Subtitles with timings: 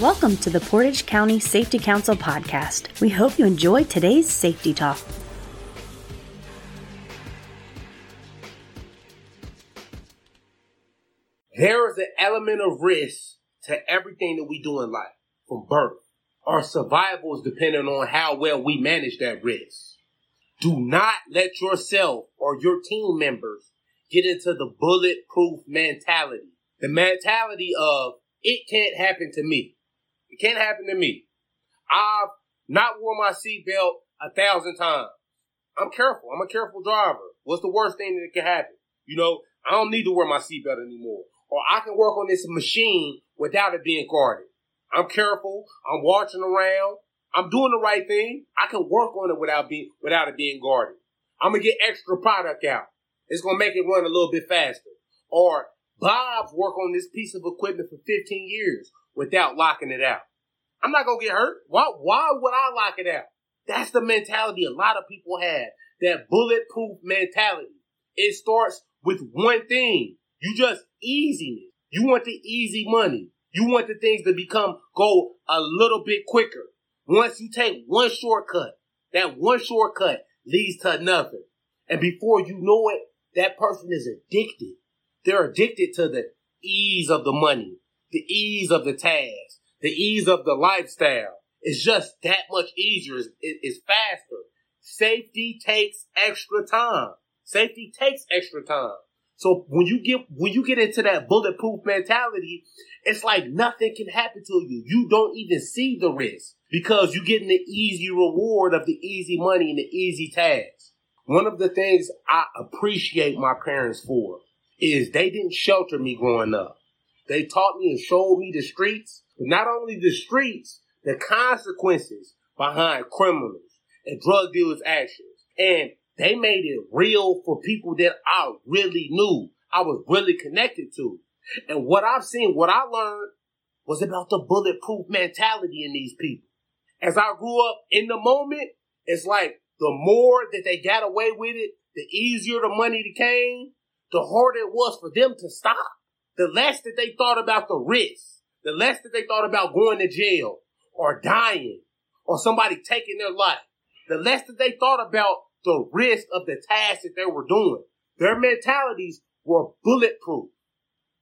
[0.00, 3.00] Welcome to the Portage County Safety Council podcast.
[3.00, 5.00] We hope you enjoy today's safety talk.
[11.56, 15.08] There is an element of risk to everything that we do in life
[15.48, 15.98] from birth.
[16.46, 19.96] Our survival is dependent on how well we manage that risk.
[20.60, 23.72] Do not let yourself or your team members
[24.12, 26.52] get into the bulletproof mentality.
[26.78, 28.12] The mentality of
[28.44, 29.74] it can't happen to me.
[30.40, 31.24] Can't happen to me.
[31.90, 32.28] I've
[32.68, 35.08] not worn my seatbelt a thousand times.
[35.78, 36.30] I'm careful.
[36.34, 37.18] I'm a careful driver.
[37.44, 38.76] What's the worst thing that can happen?
[39.06, 41.24] You know, I don't need to wear my seatbelt anymore.
[41.48, 44.46] Or I can work on this machine without it being guarded.
[44.92, 45.64] I'm careful.
[45.90, 46.98] I'm watching around.
[47.34, 48.44] I'm doing the right thing.
[48.58, 50.96] I can work on it without being without it being guarded.
[51.40, 52.86] I'm gonna get extra product out.
[53.28, 54.90] It's gonna make it run a little bit faster.
[55.28, 60.22] Or Bob's work on this piece of equipment for 15 years without locking it out.
[60.82, 61.58] I'm not gonna get hurt.
[61.66, 61.90] Why?
[61.98, 63.24] Why would I lock it out?
[63.66, 65.68] That's the mentality a lot of people have.
[66.00, 67.74] That bulletproof mentality.
[68.16, 70.16] It starts with one thing.
[70.40, 71.72] You just easiness.
[71.90, 73.30] You want the easy money.
[73.52, 76.66] You want the things to become go a little bit quicker.
[77.06, 78.72] Once you take one shortcut,
[79.12, 81.44] that one shortcut leads to nothing.
[81.88, 83.00] And before you know it,
[83.34, 84.74] that person is addicted.
[85.24, 86.24] They're addicted to the
[86.62, 87.78] ease of the money,
[88.10, 91.38] the ease of the task, the ease of the lifestyle.
[91.60, 93.16] It's just that much easier.
[93.16, 94.42] It's, it's faster.
[94.80, 97.10] Safety takes extra time.
[97.44, 98.96] Safety takes extra time.
[99.36, 102.64] So when you get when you get into that bulletproof mentality,
[103.04, 104.82] it's like nothing can happen to you.
[104.84, 109.38] You don't even see the risk because you're getting the easy reward of the easy
[109.38, 110.92] money and the easy task.
[111.26, 114.40] One of the things I appreciate my parents for
[114.80, 116.78] is they didn't shelter me growing up.
[117.28, 122.34] They taught me and showed me the streets, but not only the streets, the consequences
[122.56, 125.46] behind criminals and drug dealers' actions.
[125.56, 130.88] And they made it real for people that I really knew, I was really connected
[130.96, 131.18] to.
[131.68, 133.30] And what I've seen, what I learned
[133.86, 136.48] was about the bulletproof mentality in these people.
[137.00, 138.70] As I grew up in the moment,
[139.06, 143.72] it's like the more that they got away with it, the easier the money came,
[144.12, 145.76] the harder it was for them to stop.
[146.36, 148.37] The less that they thought about the risk,
[148.68, 150.58] the less that they thought about going to jail
[150.92, 151.80] or dying
[152.26, 153.56] or somebody taking their life,
[154.08, 157.82] the less that they thought about the risk of the task that they were doing.
[158.18, 160.50] Their mentalities were bulletproof.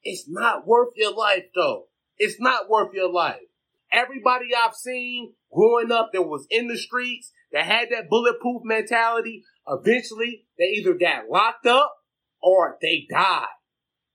[0.03, 1.85] It's not worth your life though.
[2.19, 3.43] It's not worth your life.
[3.93, 9.45] Everybody I've seen growing up that was in the streets that had that bulletproof mentality,
[9.69, 11.95] eventually they either got locked up
[12.43, 13.47] or they died.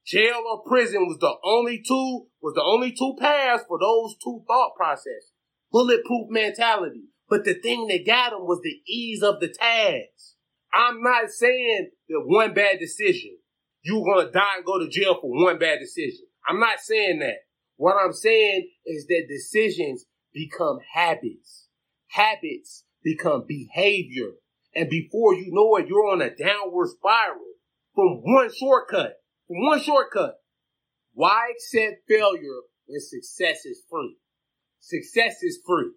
[0.06, 4.44] Jail or prison was the only two, was the only two paths for those two
[4.48, 5.32] thought processes.
[5.72, 7.06] Bulletproof mentality.
[7.30, 10.36] But the thing that got them was the ease of the task.
[10.74, 13.38] I'm not saying that one bad decision,
[13.84, 16.26] you're gonna die and go to jail for one bad decision.
[16.48, 17.38] I'm not saying that.
[17.78, 21.68] What I'm saying is that decisions become habits.
[22.08, 24.32] Habits become behavior.
[24.76, 27.40] And before you know it, you're on a downward spiral
[27.96, 29.21] from one shortcut.
[29.48, 30.36] One shortcut.
[31.14, 34.18] Why accept failure when success is free?
[34.80, 35.92] Success is free.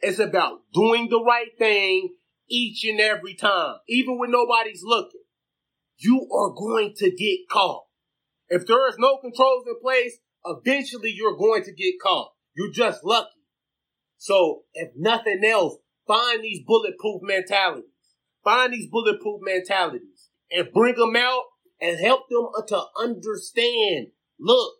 [0.00, 2.14] It's about doing the right thing
[2.48, 5.22] each and every time, even when nobody's looking.
[5.98, 7.84] You are going to get caught.
[8.48, 12.32] If there is no controls in place, eventually you're going to get caught.
[12.54, 13.28] You're just lucky.
[14.16, 15.76] So if nothing else,
[16.06, 17.84] find these bulletproof mentalities.
[18.44, 21.44] Find these bulletproof mentalities and bring them out
[21.82, 24.06] and help them uh, to understand.
[24.40, 24.74] Look,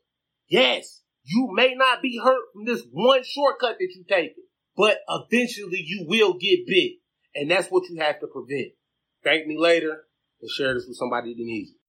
[0.49, 4.37] yes, you may not be hurt from this one shortcut that you take
[4.77, 6.93] but eventually you will get big.
[7.35, 8.73] And that's what you have to prevent.
[9.25, 10.05] Thank me later
[10.41, 11.77] and share this with somebody that needs it.